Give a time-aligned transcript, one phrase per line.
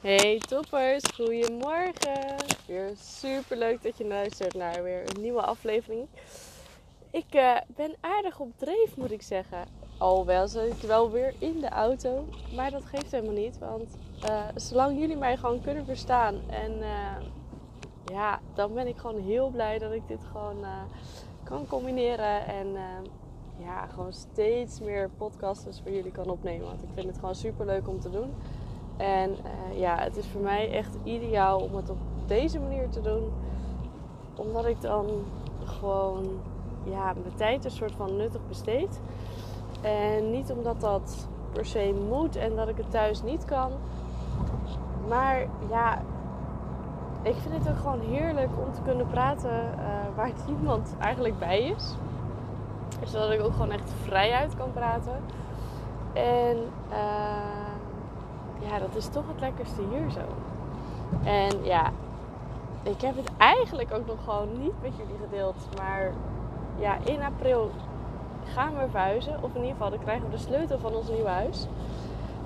[0.00, 2.36] Hey toppers, goedemorgen.
[2.66, 6.08] Weer super leuk dat je luistert naar weer een nieuwe aflevering.
[7.10, 9.66] Ik uh, ben aardig op dreef moet ik zeggen.
[9.98, 12.28] Alhoewel zit ik wel weer in de auto.
[12.54, 13.58] Maar dat geeft helemaal niet.
[13.58, 16.40] Want uh, zolang jullie mij gewoon kunnen verstaan.
[16.50, 17.16] En uh,
[18.04, 20.64] ja, dan ben ik gewoon heel blij dat ik dit gewoon
[21.44, 22.46] kan combineren.
[22.46, 22.76] En
[23.56, 26.66] ja, gewoon steeds meer podcasts voor jullie kan opnemen.
[26.66, 28.34] Want ik vind het gewoon super leuk om te doen.
[29.00, 33.00] En uh, ja, het is voor mij echt ideaal om het op deze manier te
[33.00, 33.32] doen.
[34.36, 35.06] Omdat ik dan
[35.64, 36.24] gewoon
[36.84, 39.00] ja, mijn tijd een soort van nuttig besteed.
[39.80, 43.70] En niet omdat dat per se moet en dat ik het thuis niet kan.
[45.08, 46.02] Maar ja,
[47.22, 51.62] ik vind het ook gewoon heerlijk om te kunnen praten uh, waar niemand eigenlijk bij
[51.62, 51.94] is.
[53.04, 55.16] Zodat ik ook gewoon echt vrijuit kan praten.
[56.12, 56.56] En
[56.90, 57.69] uh,
[58.60, 60.20] ja, dat is toch het lekkerste hier zo.
[61.24, 61.90] En ja,
[62.82, 65.68] ik heb het eigenlijk ook nog gewoon niet met jullie gedeeld.
[65.76, 66.12] Maar
[66.78, 67.70] ja, in april
[68.44, 69.42] gaan we verhuizen.
[69.42, 71.66] Of in ieder geval, dan krijgen we de sleutel van ons nieuwe huis.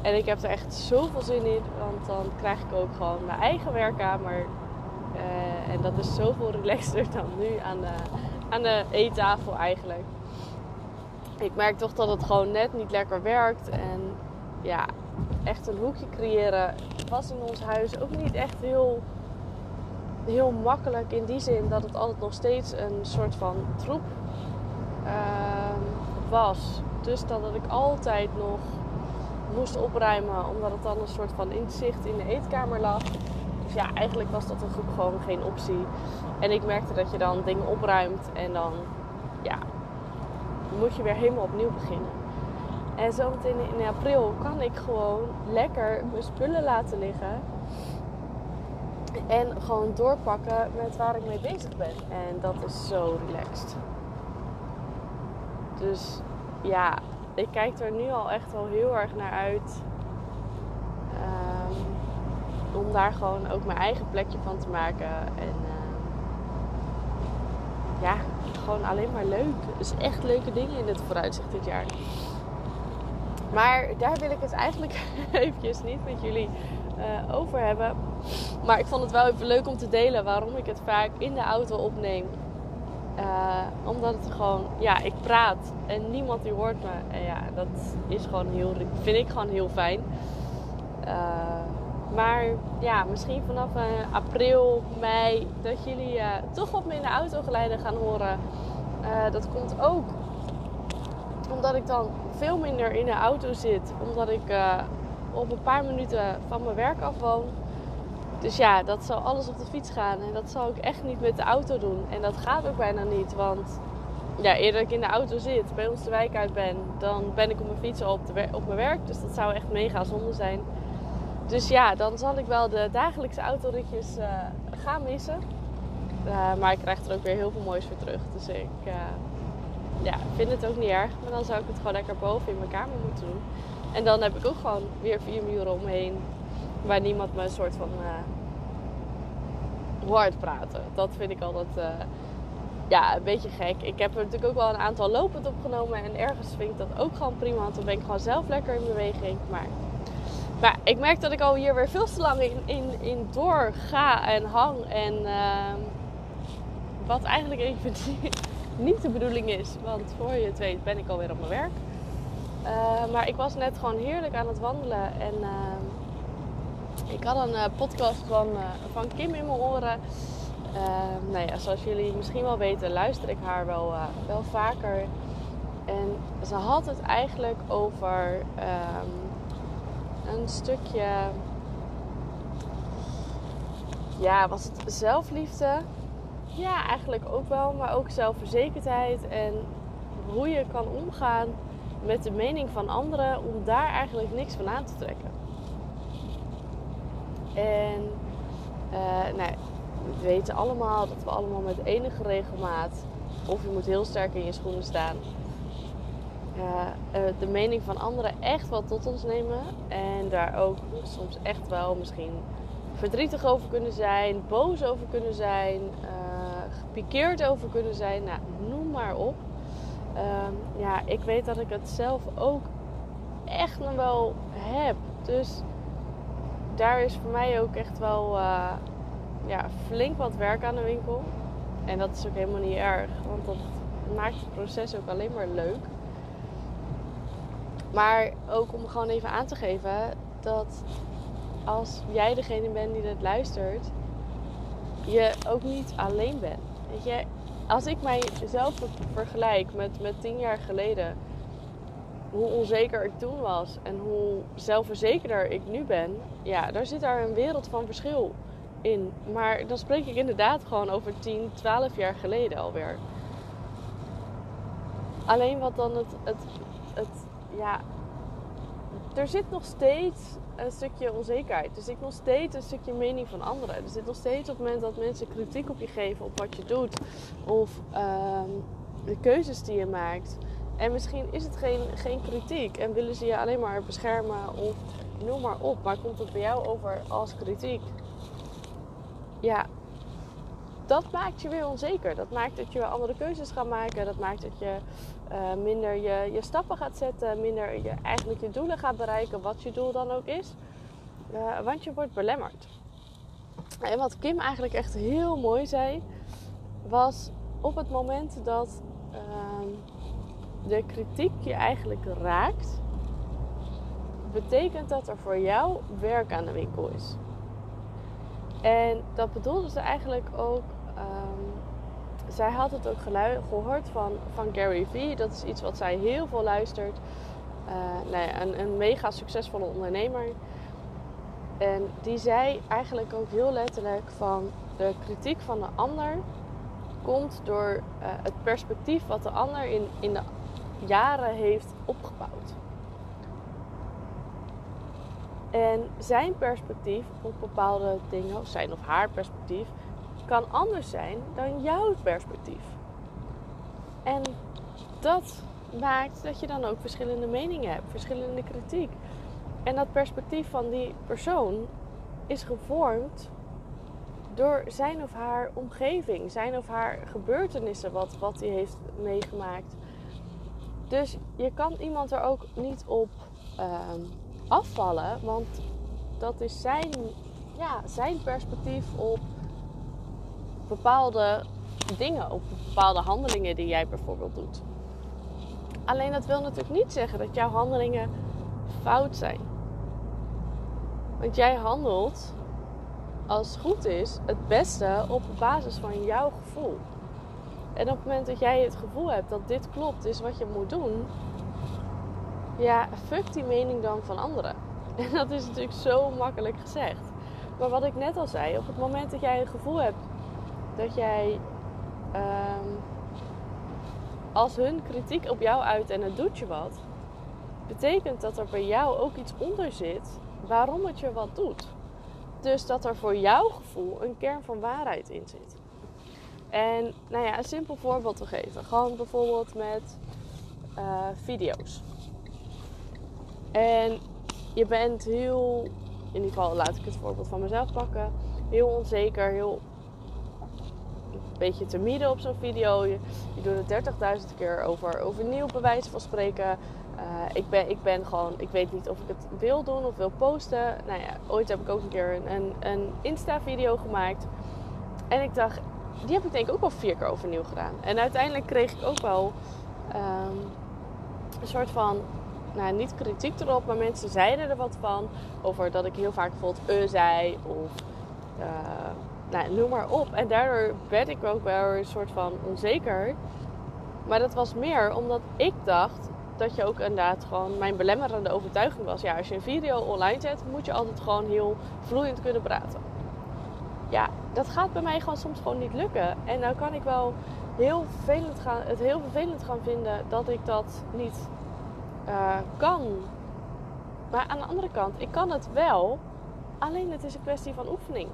[0.03, 1.62] En ik heb er echt zoveel zin in.
[1.79, 4.47] Want dan krijg ik ook gewoon mijn eigen werkkamer.
[5.15, 7.95] Uh, en dat is zoveel relaxter dan nu aan de,
[8.49, 10.05] aan de eettafel eigenlijk.
[11.39, 13.69] Ik merk toch dat het gewoon net niet lekker werkt.
[13.69, 14.01] En
[14.62, 14.87] ja,
[15.45, 16.75] echt een hoekje creëren
[17.09, 19.03] was in ons huis ook niet echt heel,
[20.25, 21.12] heel makkelijk.
[21.12, 24.03] In die zin dat het altijd nog steeds een soort van troep
[25.05, 25.11] uh,
[26.31, 26.81] was.
[27.03, 28.59] Dus dat ik altijd nog
[29.56, 33.03] moest opruimen, omdat het dan een soort van inzicht in de eetkamer lag.
[33.65, 35.87] Dus ja, eigenlijk was dat een groep gewoon geen optie.
[36.41, 38.73] En ik merkte dat je dan dingen opruimt en dan
[39.43, 39.59] ja,
[40.78, 42.23] moet je weer helemaal opnieuw beginnen.
[42.97, 47.41] En zometeen in april kan ik gewoon lekker mijn spullen laten liggen.
[49.27, 51.95] En gewoon doorpakken met waar ik mee bezig ben.
[52.11, 53.77] En dat is zo relaxed.
[55.78, 56.21] Dus
[56.62, 56.99] ja,
[57.34, 59.82] ik kijk er nu al echt wel heel erg naar uit.
[61.15, 61.76] Um,
[62.81, 65.11] om daar gewoon ook mijn eigen plekje van te maken.
[65.38, 65.93] En uh,
[68.03, 68.15] ja,
[68.65, 69.55] gewoon alleen maar leuk.
[69.78, 71.84] Dus echt leuke dingen in het vooruitzicht dit jaar.
[73.54, 75.00] Maar daar wil ik het eigenlijk
[75.32, 76.48] eventjes niet met jullie
[76.98, 77.97] uh, over hebben.
[78.65, 81.34] Maar ik vond het wel even leuk om te delen waarom ik het vaak in
[81.34, 82.25] de auto opneem.
[83.19, 83.25] Uh,
[83.84, 87.16] omdat het gewoon, ja, ik praat en niemand die hoort me.
[87.16, 88.72] En ja, dat is gewoon heel,
[89.03, 90.00] vind ik gewoon heel fijn.
[91.06, 91.12] Uh,
[92.14, 92.44] maar
[92.81, 93.69] ja, misschien vanaf
[94.12, 96.20] april, mei, dat jullie
[96.53, 98.38] toch wat meer in de auto geleiden gaan horen.
[99.31, 100.04] dat komt ook
[101.50, 103.93] omdat ik dan veel minder in de auto zit.
[104.09, 104.78] Omdat ik uh,
[105.33, 107.45] op een paar minuten van mijn werk af woon.
[108.41, 110.21] Dus ja, dat zal alles op de fiets gaan.
[110.21, 112.05] En dat zal ik echt niet met de auto doen.
[112.11, 113.34] En dat gaat ook bijna niet.
[113.34, 113.81] Want
[114.41, 117.50] ja, eerder ik in de auto zit, bij ons de wijk uit ben, dan ben
[117.50, 119.06] ik op mijn fiets op, de, op mijn werk.
[119.06, 120.61] Dus dat zou echt mega zonde zijn.
[121.47, 124.25] Dus ja, dan zal ik wel de dagelijkse autoritjes uh,
[124.71, 125.39] gaan missen.
[126.27, 128.21] Uh, maar ik krijg er ook weer heel veel moois voor terug.
[128.33, 128.69] Dus ik,
[130.03, 131.10] ja, vind het ook niet erg.
[131.22, 133.41] Maar dan zou ik het gewoon lekker boven in mijn kamer moeten doen.
[133.93, 136.16] En dan heb ik ook gewoon weer vier muren omheen.
[136.82, 138.09] Waar niemand me een soort van uh,
[140.09, 140.82] hoort praten.
[140.94, 141.84] Dat vind ik altijd uh,
[142.88, 143.75] ja, een beetje gek.
[143.82, 146.05] Ik heb er natuurlijk ook wel een aantal lopend opgenomen.
[146.05, 147.59] En ergens vind ik dat ook gewoon prima.
[147.59, 149.38] Want dan ben ik gewoon zelf lekker in beweging.
[149.50, 149.66] Maar,
[150.61, 153.72] maar ik merk dat ik al hier weer veel te lang in, in, in door
[153.88, 154.84] ga en hang.
[154.84, 155.75] En uh,
[157.06, 159.69] wat eigenlijk even niet de bedoeling is.
[159.85, 161.73] Want voor je het weet ben ik alweer op mijn werk.
[162.65, 165.21] Uh, maar ik was net gewoon heerlijk aan het wandelen.
[165.21, 168.49] En uh, ik had een uh, podcast van,
[168.93, 170.01] van Kim in mijn oren.
[171.31, 173.95] nou ja, zoals jullie misschien wel weten, luister ik haar wel,
[174.27, 175.05] wel vaker.
[175.85, 179.12] En ze had het eigenlijk over um,
[180.35, 181.06] een stukje.
[184.19, 185.81] Ja, was het zelfliefde?
[186.46, 189.52] Ja, eigenlijk ook wel, maar ook zelfverzekerdheid en
[190.26, 191.49] hoe je kan omgaan
[192.05, 195.31] met de mening van anderen om daar eigenlijk niks van aan te trekken.
[197.55, 198.02] En
[198.93, 199.50] uh, nou,
[200.05, 203.06] we weten allemaal dat we allemaal met enige regelmaat,
[203.49, 205.17] of je moet heel sterk in je schoenen staan,
[206.56, 206.62] uh,
[207.14, 209.61] uh, de mening van anderen echt wel tot ons nemen.
[209.88, 212.32] En daar ook soms echt wel misschien
[212.93, 215.81] verdrietig over kunnen zijn, boos over kunnen zijn
[216.94, 218.25] gepikeerd over kunnen zijn.
[218.25, 218.38] Nou,
[218.69, 219.35] noem maar op.
[220.17, 222.62] Um, ja, ik weet dat ik het zelf ook
[223.44, 224.96] echt nog wel heb.
[225.23, 225.62] Dus
[226.75, 228.73] daar is voor mij ook echt wel uh,
[229.46, 231.23] ja, flink wat werk aan de winkel.
[231.85, 233.56] En dat is ook helemaal niet erg, want dat
[234.14, 235.87] maakt het proces ook alleen maar leuk.
[237.93, 240.85] Maar ook om gewoon even aan te geven dat
[241.64, 243.91] als jij degene bent die dit luistert,
[245.05, 246.74] je ook niet alleen bent.
[246.94, 247.25] Weet je,
[247.67, 248.75] als ik mijzelf
[249.12, 251.17] vergelijk met, met tien jaar geleden,
[252.31, 257.23] hoe onzeker ik toen was en hoe zelfverzekerder ik nu ben, ja, daar zit daar
[257.23, 258.35] een wereld van verschil
[258.81, 259.12] in.
[259.32, 262.99] Maar dan spreek ik inderdaad gewoon over 10, 12 jaar geleden alweer.
[265.26, 266.44] Alleen wat dan het, het,
[266.94, 267.26] het
[267.56, 267.81] ja,
[269.14, 271.77] er zit nog steeds een stukje onzekerheid.
[271.77, 273.75] Er zit nog steeds een stukje mening van anderen.
[273.75, 276.56] Er zit nog steeds op het moment dat mensen kritiek op je geven op wat
[276.56, 277.01] je doet.
[277.45, 278.51] Of ehm,
[279.05, 280.39] de keuzes die je maakt.
[280.77, 284.75] En misschien is het geen, geen kritiek en willen ze je alleen maar beschermen of
[285.25, 285.83] noem maar op.
[285.83, 287.83] Maar komt het bij jou over als kritiek?
[289.41, 289.67] Ja,
[290.86, 292.14] dat maakt je weer onzeker.
[292.14, 294.04] Dat maakt dat je andere keuzes gaat maken.
[294.04, 294.76] Dat maakt dat je
[295.32, 297.40] uh, minder je, je stappen gaat zetten.
[297.40, 299.40] Minder je, eigenlijk je doelen gaat bereiken.
[299.40, 300.54] Wat je doel dan ook is.
[301.32, 302.69] Uh, want je wordt belemmerd.
[303.81, 306.02] En wat Kim eigenlijk echt heel mooi zei.
[306.88, 308.82] Was op het moment dat
[309.12, 309.19] uh,
[310.69, 312.81] de kritiek je eigenlijk raakt.
[314.32, 317.16] Betekent dat er voor jou werk aan de winkel is.
[318.62, 320.62] En dat bedoelde ze eigenlijk ook.
[320.99, 321.52] Um,
[322.29, 323.00] zij had het ook
[323.49, 325.17] gehoord van, van Gary Vee.
[325.17, 326.99] Dat is iets wat zij heel veel luistert.
[327.69, 327.75] Uh,
[328.11, 330.25] nou een, een mega succesvolle ondernemer.
[331.58, 336.19] En die zei eigenlijk ook heel letterlijk van de kritiek van de ander
[337.02, 340.23] komt door uh, het perspectief wat de ander in, in de
[340.87, 342.55] jaren heeft opgebouwd.
[345.50, 349.69] En zijn perspectief op bepaalde dingen, zijn of haar perspectief,
[350.26, 352.62] kan anders zijn dan jouw perspectief.
[354.03, 354.23] En
[355.00, 355.43] dat
[355.81, 358.91] maakt dat je dan ook verschillende meningen hebt, verschillende kritiek.
[359.62, 361.67] En dat perspectief van die persoon
[362.26, 363.31] is gevormd
[364.35, 369.77] door zijn of haar omgeving, zijn of haar gebeurtenissen, wat, wat heeft meegemaakt.
[370.88, 373.09] Dus je kan iemand er ook niet op
[373.59, 373.79] uh,
[374.49, 375.25] afvallen.
[375.25, 375.47] Want
[376.19, 376.91] dat is zijn,
[377.56, 379.19] ja, zijn perspectief op
[380.75, 381.44] bepaalde
[381.99, 384.62] dingen, op bepaalde handelingen die jij bijvoorbeeld doet.
[385.85, 388.11] Alleen dat wil natuurlijk niet zeggen dat jouw handelingen
[388.82, 389.41] fout zijn.
[391.21, 392.35] Want jij handelt,
[393.26, 396.79] als goed is, het beste op basis van jouw gevoel.
[397.73, 400.47] En op het moment dat jij het gevoel hebt dat dit klopt, is wat je
[400.55, 401.06] moet doen,
[402.59, 404.55] ja, fuck die mening dan van anderen.
[404.97, 407.12] En dat is natuurlijk zo makkelijk gezegd.
[407.59, 410.06] Maar wat ik net al zei, op het moment dat jij het gevoel hebt
[410.76, 411.41] dat jij
[412.12, 412.69] ehm,
[414.32, 416.81] als hun kritiek op jou uit en het doet je wat,
[417.67, 421.67] betekent dat er bij jou ook iets onder zit waarom het je wat doet.
[422.41, 425.56] Dus dat er voor jouw gevoel een kern van waarheid in zit.
[426.50, 428.65] En nou ja, een simpel voorbeeld te geven.
[428.65, 429.99] Gewoon bijvoorbeeld met
[430.79, 431.82] uh, video's.
[433.53, 433.99] En
[434.55, 435.62] je bent heel,
[436.12, 438.13] in ieder geval laat ik het voorbeeld van mezelf pakken,
[438.51, 439.60] heel onzeker, heel
[441.15, 442.85] een beetje te op zo'n video.
[442.85, 442.99] Je,
[443.43, 443.89] doet het
[444.31, 446.59] 30.000 keer over, overnieuw, bij wijze van spreken.
[446.97, 447.03] Uh,
[447.33, 450.13] ik, ben, ik ben gewoon, ik weet niet of ik het wil doen of wil
[450.19, 450.77] posten.
[450.87, 454.27] Nou ja, ooit heb ik ook een keer een, een, Insta-video gemaakt.
[455.09, 455.61] En ik dacht,
[456.06, 457.75] die heb ik denk ik ook wel vier keer overnieuw gedaan.
[457.81, 459.33] En uiteindelijk kreeg ik ook wel
[459.94, 460.39] um,
[461.41, 461.97] een soort van
[462.55, 465.09] nou, niet kritiek erop, maar mensen zeiden er wat van.
[465.43, 467.71] Over dat ik heel vaak bijvoorbeeld e zei of
[468.39, 468.44] uh,
[469.34, 470.12] nou, noem maar op.
[470.12, 473.14] En daardoor werd ik ook wel een soort van onzeker.
[474.06, 478.84] Maar dat was meer omdat ik dacht dat je ook inderdaad gewoon mijn belemmerende overtuiging
[478.84, 479.00] was.
[479.00, 482.81] Ja, als je een video online zet, moet je altijd gewoon heel vloeiend kunnen praten.
[483.88, 486.17] Ja, dat gaat bij mij gewoon soms gewoon niet lukken.
[486.24, 487.14] En dan kan ik wel
[487.56, 491.29] heel vervelend gaan, het heel vervelend gaan vinden dat ik dat niet
[492.08, 492.82] uh, kan.
[494.10, 495.98] Maar aan de andere kant, ik kan het wel.
[496.58, 498.08] Alleen het is een kwestie van oefening.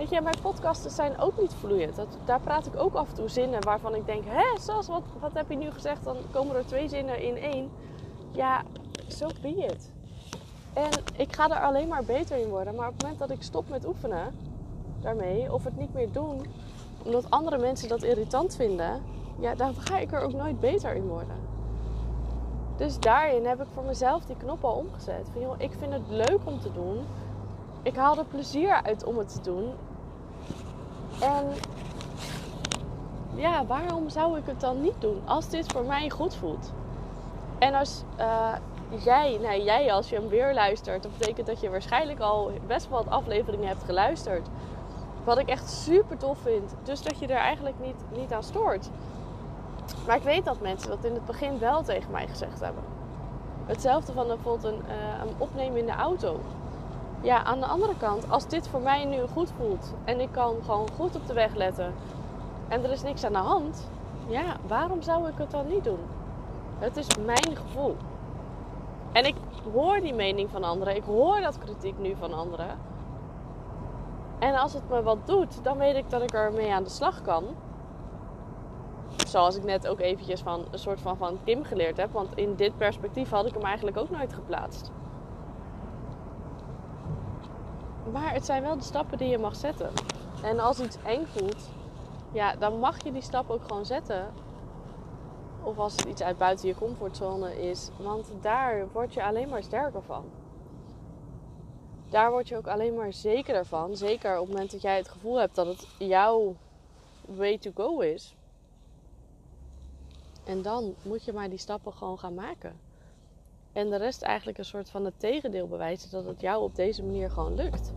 [0.00, 1.96] Weet je, mijn podcasten zijn ook niet vloeiend.
[1.96, 4.24] Dat, daar praat ik ook af en toe zinnen waarvan ik denk...
[4.26, 6.04] Hé, zoals wat, wat heb je nu gezegd?
[6.04, 7.70] Dan komen er twee zinnen in één.
[8.32, 8.62] Ja,
[9.08, 9.92] zo so be it.
[10.72, 12.74] En ik ga er alleen maar beter in worden.
[12.74, 14.34] Maar op het moment dat ik stop met oefenen
[15.00, 15.52] daarmee...
[15.52, 16.46] of het niet meer doen...
[17.04, 19.02] omdat andere mensen dat irritant vinden...
[19.38, 21.36] ja, dan ga ik er ook nooit beter in worden.
[22.76, 25.28] Dus daarin heb ik voor mezelf die knop al omgezet.
[25.32, 26.98] Van joh, ik vind het leuk om te doen.
[27.82, 29.72] ik haal er plezier uit om het te doen.
[31.20, 31.52] En
[33.34, 36.72] ja, waarom zou ik het dan niet doen als dit voor mij goed voelt?
[37.58, 38.52] En als uh,
[39.04, 42.88] jij, nou jij als je hem weer luistert, dat betekent dat je waarschijnlijk al best
[42.88, 44.48] wel wat afleveringen hebt geluisterd.
[45.24, 46.74] Wat ik echt super tof vind.
[46.82, 48.90] Dus dat je er eigenlijk niet, niet aan stoort.
[50.06, 52.82] Maar ik weet dat mensen dat in het begin wel tegen mij gezegd hebben.
[53.66, 56.40] Hetzelfde van bijvoorbeeld een, uh, een opnemen in de auto.
[57.22, 60.56] Ja, aan de andere kant, als dit voor mij nu goed voelt en ik kan
[60.64, 61.94] gewoon goed op de weg letten
[62.68, 63.88] en er is niks aan de hand,
[64.28, 66.00] ja, waarom zou ik het dan niet doen?
[66.78, 67.96] Het is mijn gevoel.
[69.12, 69.34] En ik
[69.72, 72.78] hoor die mening van anderen, ik hoor dat kritiek nu van anderen.
[74.38, 77.22] En als het me wat doet, dan weet ik dat ik ermee aan de slag
[77.22, 77.44] kan.
[79.26, 82.12] Zoals ik net ook eventjes van een soort van van Kim geleerd heb.
[82.12, 84.90] Want in dit perspectief had ik hem eigenlijk ook nooit geplaatst.
[88.12, 89.90] Maar het zijn wel de stappen die je mag zetten.
[90.42, 91.68] En als iets eng voelt,
[92.32, 94.32] ja, dan mag je die stap ook gewoon zetten.
[95.62, 97.88] Of als het iets uit buiten je comfortzone is.
[97.98, 100.24] Want daar word je alleen maar sterker van.
[102.08, 103.96] Daar word je ook alleen maar zekerder van.
[103.96, 106.56] Zeker op het moment dat jij het gevoel hebt dat het jouw
[107.26, 108.34] way to go is.
[110.44, 112.89] En dan moet je maar die stappen gewoon gaan maken.
[113.72, 117.02] En de rest eigenlijk een soort van het tegendeel bewijzen dat het jou op deze
[117.02, 117.92] manier gewoon lukt.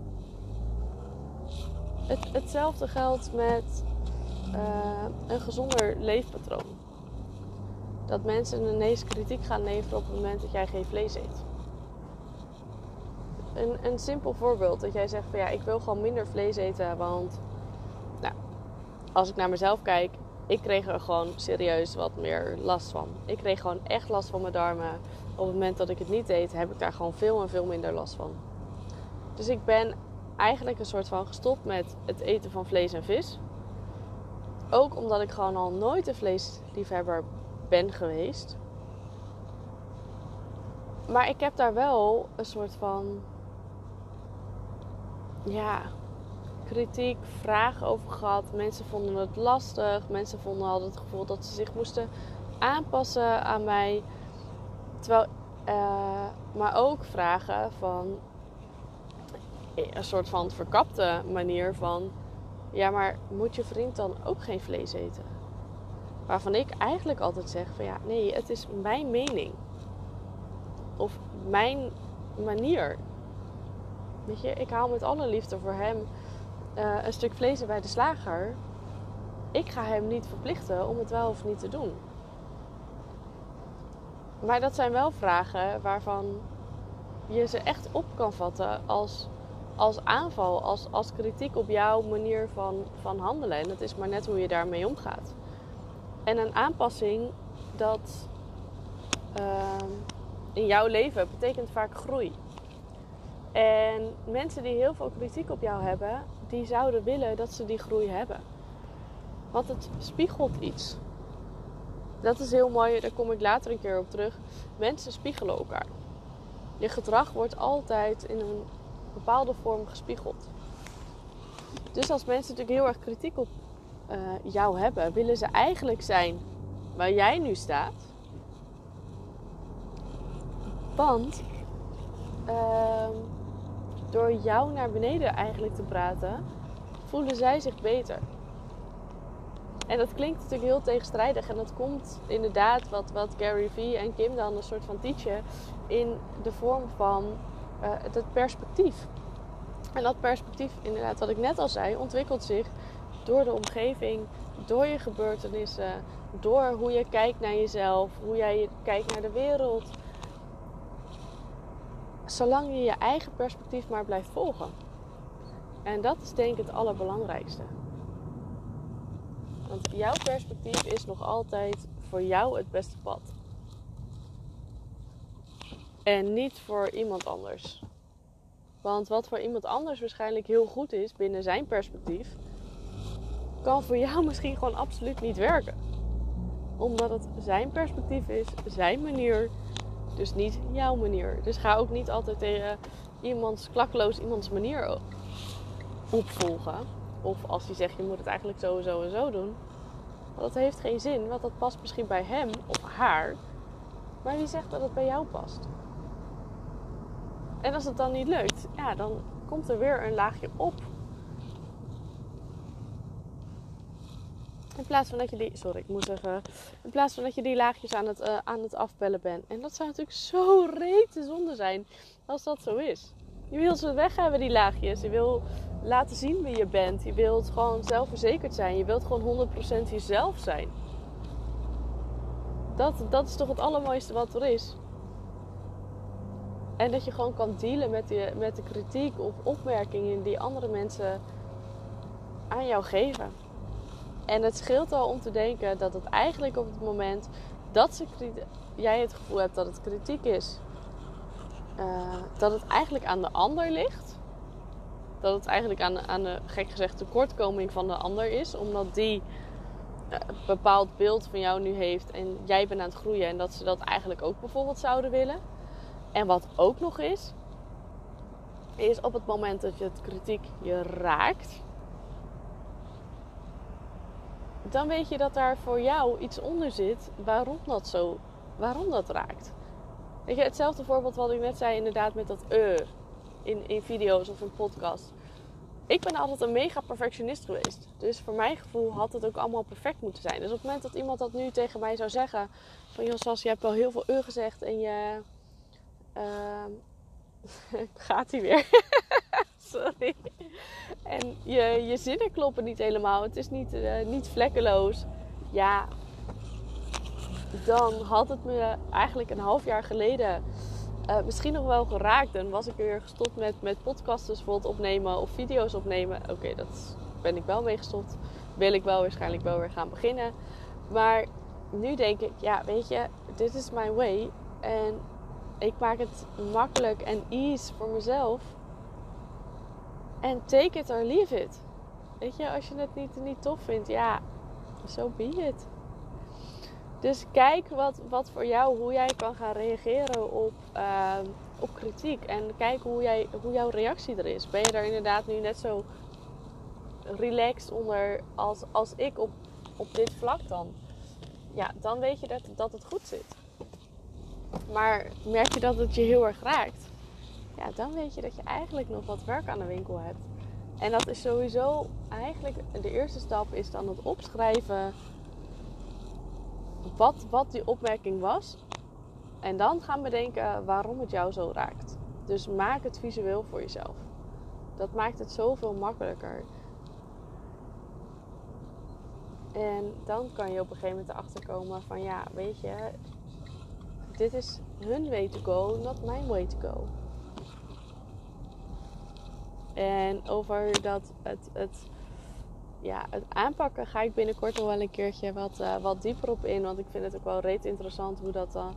[2.07, 3.83] Het, hetzelfde geldt met
[4.53, 6.65] uh, een gezonder leefpatroon.
[8.05, 11.45] Dat mensen ineens kritiek gaan leveren op het moment dat jij geen vlees eet.
[13.55, 16.97] Een, een simpel voorbeeld dat jij zegt van ja, ik wil gewoon minder vlees eten,
[16.97, 17.39] want
[18.21, 18.33] nou,
[19.13, 20.11] als ik naar mezelf kijk,
[20.47, 23.07] ik kreeg er gewoon serieus wat meer last van.
[23.25, 24.99] Ik kreeg gewoon echt last van mijn darmen.
[25.35, 27.65] Op het moment dat ik het niet eet, heb ik daar gewoon veel en veel
[27.65, 28.31] minder last van.
[29.33, 29.95] Dus ik ben
[30.35, 33.39] eigenlijk een soort van gestopt met het eten van vlees en vis.
[34.69, 37.23] Ook omdat ik gewoon al nooit een vleesliefhebber
[37.69, 38.57] ben geweest.
[41.09, 43.19] Maar ik heb daar wel een soort van.
[45.45, 45.81] Ja,
[46.65, 48.43] kritiek, vragen over gehad.
[48.53, 50.09] Mensen vonden het lastig.
[50.09, 52.09] Mensen vonden altijd het gevoel dat ze zich moesten
[52.59, 54.03] aanpassen aan mij.
[55.03, 55.27] Terwijl,
[55.69, 58.19] uh, maar ook vragen van
[59.75, 62.11] een soort van verkapte manier van:
[62.71, 65.23] ja, maar moet je vriend dan ook geen vlees eten?
[66.25, 69.53] Waarvan ik eigenlijk altijd zeg van ja, nee, het is mijn mening.
[70.97, 71.19] Of
[71.49, 71.91] mijn
[72.43, 72.97] manier.
[74.25, 75.97] Weet je, ik haal met alle liefde voor hem
[76.77, 78.55] uh, een stuk vlees bij de slager.
[79.51, 81.91] Ik ga hem niet verplichten om het wel of niet te doen.
[84.45, 86.25] Maar dat zijn wel vragen waarvan
[87.27, 89.27] je ze echt op kan vatten als,
[89.75, 93.57] als aanval, als, als kritiek op jouw manier van, van handelen.
[93.57, 95.33] En het is maar net hoe je daarmee omgaat.
[96.23, 97.29] En een aanpassing
[97.75, 98.27] dat
[99.39, 99.87] uh,
[100.53, 102.31] in jouw leven betekent vaak groei.
[103.51, 107.77] En mensen die heel veel kritiek op jou hebben, die zouden willen dat ze die
[107.77, 108.39] groei hebben.
[109.51, 110.97] Want het spiegelt iets.
[112.23, 114.37] Dat is heel mooi, daar kom ik later een keer op terug.
[114.77, 115.85] Mensen spiegelen elkaar.
[116.77, 118.63] Je gedrag wordt altijd in een
[119.13, 120.47] bepaalde vorm gespiegeld.
[121.91, 123.47] Dus als mensen natuurlijk heel erg kritiek op
[124.11, 124.17] uh,
[124.53, 126.37] jou hebben, willen ze eigenlijk zijn
[126.95, 128.13] waar jij nu staat.
[130.95, 131.43] Want
[132.47, 133.07] uh,
[134.09, 136.45] door jou naar beneden eigenlijk te praten,
[137.05, 138.19] voelen zij zich beter.
[139.87, 141.49] En dat klinkt natuurlijk heel tegenstrijdig.
[141.49, 145.43] En dat komt inderdaad wat, wat Gary Vee en Kim dan een soort van teachen
[145.87, 147.25] in de vorm van
[147.83, 149.07] uh, het perspectief.
[149.93, 152.67] En dat perspectief, inderdaad, wat ik net al zei, ontwikkelt zich
[153.23, 154.21] door de omgeving,
[154.65, 156.03] door je gebeurtenissen,
[156.39, 159.89] door hoe je kijkt naar jezelf, hoe jij kijkt naar de wereld,
[162.25, 164.69] zolang je je eigen perspectief maar blijft volgen.
[165.83, 167.63] En dat is denk ik het allerbelangrijkste.
[169.73, 173.19] Want jouw perspectief is nog altijd voor jou het beste pad.
[176.03, 177.83] En niet voor iemand anders.
[178.81, 182.27] Want wat voor iemand anders waarschijnlijk heel goed is binnen zijn perspectief,
[183.61, 185.75] kan voor jou misschien gewoon absoluut niet werken.
[186.77, 189.49] Omdat het zijn perspectief is, zijn manier,
[190.15, 191.39] dus niet jouw manier.
[191.43, 192.77] Dus ga ook niet altijd tegen
[193.21, 194.99] iemands klakloos iemands manier
[196.09, 197.02] opvolgen.
[197.23, 199.55] Of als hij zegt je moet het eigenlijk zo en zo en zo doen.
[200.37, 203.35] Dat heeft geen zin, want dat past misschien bij hem of haar.
[204.23, 205.67] Maar wie zegt dat het bij jou past?
[207.61, 210.73] En als het dan niet lukt, ja, dan komt er weer een laagje op.
[214.77, 216.41] In plaats van dat je die, sorry, ik moet zeggen,
[216.81, 219.45] in plaats van dat je die laagjes aan het, uh, aan het afbellen bent.
[219.47, 221.87] En dat zou natuurlijk zo rete zonde zijn
[222.25, 223.13] als dat zo is.
[223.49, 225.01] Je wilt ze weg hebben, die laagjes.
[225.01, 225.41] Je wil
[225.83, 227.03] laten zien wie je bent.
[227.03, 228.77] Je wilt gewoon zelfverzekerd zijn.
[228.77, 229.47] Je wilt gewoon
[229.85, 230.69] 100% jezelf zijn.
[232.75, 234.75] Dat, dat is toch het allermooiste wat er is.
[236.77, 240.67] En dat je gewoon kan dealen met, die, met de kritiek of opmerkingen die andere
[240.67, 241.21] mensen
[242.47, 243.31] aan jou geven.
[244.25, 247.29] En het scheelt al om te denken dat het eigenlijk op het moment
[247.71, 248.05] dat ze
[248.75, 250.59] jij het gevoel hebt dat het kritiek is,
[251.79, 254.12] uh, dat het eigenlijk aan de ander ligt.
[255.23, 258.55] Dat het eigenlijk aan, aan de, gek gezegd, tekortkoming van de ander is.
[258.55, 259.21] Omdat die
[260.09, 263.27] een bepaald beeld van jou nu heeft en jij bent aan het groeien.
[263.27, 265.39] En dat ze dat eigenlijk ook bijvoorbeeld zouden willen.
[266.11, 267.33] En wat ook nog is,
[268.75, 271.63] is op het moment dat je het kritiek je raakt.
[274.69, 278.17] Dan weet je dat daar voor jou iets onder zit waarom dat zo,
[278.55, 279.53] waarom dat raakt.
[280.25, 282.77] Weet je, hetzelfde voorbeeld wat ik net zei, inderdaad, met dat uh
[283.43, 285.11] in, in video's of een podcast.
[285.87, 287.87] Ik ben altijd een mega perfectionist geweest.
[287.97, 290.39] Dus voor mijn gevoel had het ook allemaal perfect moeten zijn.
[290.39, 292.49] Dus op het moment dat iemand dat nu tegen mij zou zeggen:
[292.91, 295.21] van joh, Sas, je hebt wel heel veel uh gezegd en je.
[296.17, 296.65] Uh,
[298.07, 298.65] gaat hij weer?
[299.73, 300.15] Sorry.
[301.03, 303.23] En je, je zinnen kloppen niet helemaal.
[303.23, 305.05] Het is niet, uh, niet vlekkeloos.
[305.51, 305.87] Ja,
[307.65, 310.43] dan had het me eigenlijk een half jaar geleden
[311.09, 312.35] uh, misschien nog wel geraakt.
[312.35, 316.21] En was ik weer gestopt met, met podcasts bijvoorbeeld opnemen of video's opnemen.
[316.29, 318.17] Oké, dat ben ik wel mee gestopt.
[318.53, 320.33] Wil ik wel waarschijnlijk wel weer gaan beginnen.
[320.91, 321.25] Maar
[321.69, 323.05] nu denk ik, ja, weet je,
[323.35, 324.29] dit is my way.
[324.59, 324.99] En
[325.57, 328.41] ik maak het makkelijk en ease voor mezelf.
[330.19, 331.61] En take it or leave it.
[332.19, 334.19] Weet je, als je het niet, niet tof vindt, ja,
[334.85, 335.67] so be it.
[337.03, 341.25] Dus kijk wat, wat voor jou, hoe jij kan gaan reageren op, ehm,
[341.59, 342.23] op kritiek.
[342.23, 344.49] En kijk hoe, jij, hoe jouw reactie er is.
[344.49, 345.83] Ben je er inderdaad nu net zo
[347.03, 349.29] relaxed onder als, als ik op,
[349.75, 350.67] op dit vlak dan?
[351.53, 353.35] Ja, dan weet je dat, dat het goed zit.
[354.71, 356.89] Maar merk je dat het je heel erg raakt?
[357.57, 360.19] Ja, dan weet je dat je eigenlijk nog wat werk aan de winkel hebt.
[360.79, 364.93] En dat is sowieso eigenlijk de eerste stap is dan het opschrijven
[366.97, 368.57] wat, wat die opmerking was.
[369.39, 371.97] En dan gaan bedenken waarom het jou zo raakt.
[372.25, 373.95] Dus maak het visueel voor jezelf.
[374.75, 376.43] Dat maakt het zoveel makkelijker.
[379.53, 382.91] En dan kan je op een gegeven moment erachter komen van ja, weet je,
[384.17, 386.87] dit is hun way to go, not my way to go.
[389.73, 391.87] En over dat het, het
[392.83, 396.45] ja, het aanpakken ga ik binnenkort nog wel een keertje wat, uh, wat dieper op
[396.45, 396.61] in.
[396.61, 398.73] Want ik vind het ook wel reet interessant hoe dat dan,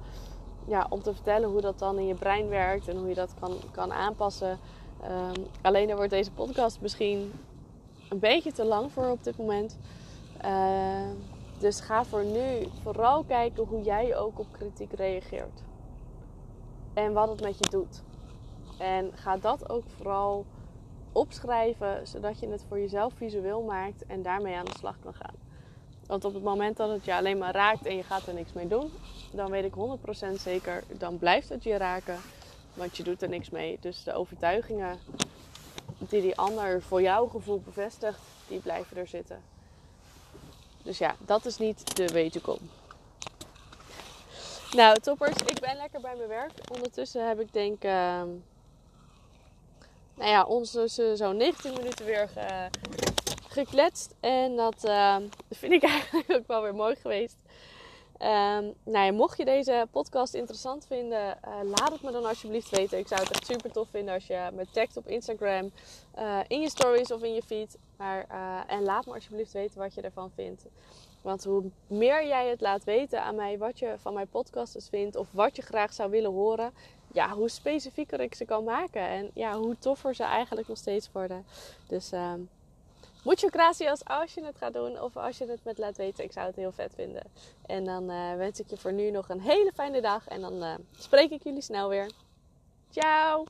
[0.66, 3.34] ja, om te vertellen hoe dat dan in je brein werkt en hoe je dat
[3.40, 4.58] kan, kan aanpassen.
[5.04, 7.32] Um, alleen daar wordt deze podcast misschien
[8.08, 9.78] een beetje te lang voor op dit moment.
[10.44, 11.10] Uh,
[11.58, 15.62] dus ga voor nu vooral kijken hoe jij ook op kritiek reageert.
[16.94, 18.02] En wat het met je doet.
[18.78, 20.44] En ga dat ook vooral
[21.16, 25.34] opschrijven, zodat je het voor jezelf visueel maakt en daarmee aan de slag kan gaan.
[26.06, 28.52] Want op het moment dat het je alleen maar raakt en je gaat er niks
[28.52, 28.92] mee doen,
[29.32, 29.74] dan weet ik
[30.32, 32.18] 100% zeker, dan blijft het je raken,
[32.74, 33.78] want je doet er niks mee.
[33.80, 34.98] Dus de overtuigingen
[35.98, 39.42] die die ander voor jouw gevoel bevestigt, die blijven er zitten.
[40.82, 42.58] Dus ja, dat is niet de way to.
[44.72, 46.52] Nou, toppers, ik ben lekker bij mijn werk.
[46.72, 47.84] Ondertussen heb ik denk...
[47.84, 48.22] Uh,
[50.16, 52.70] nou ja, ons dus zo'n 19 minuten weer ge,
[53.48, 54.14] gekletst.
[54.20, 55.16] En dat uh,
[55.50, 57.36] vind ik eigenlijk ook wel weer mooi geweest.
[58.22, 62.70] Um, nou ja, mocht je deze podcast interessant vinden, uh, laat het me dan alsjeblieft
[62.70, 62.98] weten.
[62.98, 65.70] Ik zou het echt super tof vinden als je me tagt op Instagram,
[66.18, 67.78] uh, in je stories of in je feed.
[67.96, 70.64] Maar, uh, en laat me alsjeblieft weten wat je ervan vindt.
[71.22, 75.16] Want hoe meer jij het laat weten aan mij wat je van mijn podcasts vindt
[75.16, 76.72] of wat je graag zou willen horen,
[77.16, 79.08] ja, hoe specifieker ik ze kan maken.
[79.08, 81.44] En ja, hoe toffer ze eigenlijk nog steeds worden.
[81.86, 82.32] Dus uh,
[83.24, 86.24] mucho gracias als je het gaat doen of als je het met laat weten.
[86.24, 87.22] Ik zou het heel vet vinden.
[87.66, 90.28] En dan uh, wens ik je voor nu nog een hele fijne dag.
[90.28, 92.10] En dan uh, spreek ik jullie snel weer.
[92.90, 93.46] Ciao!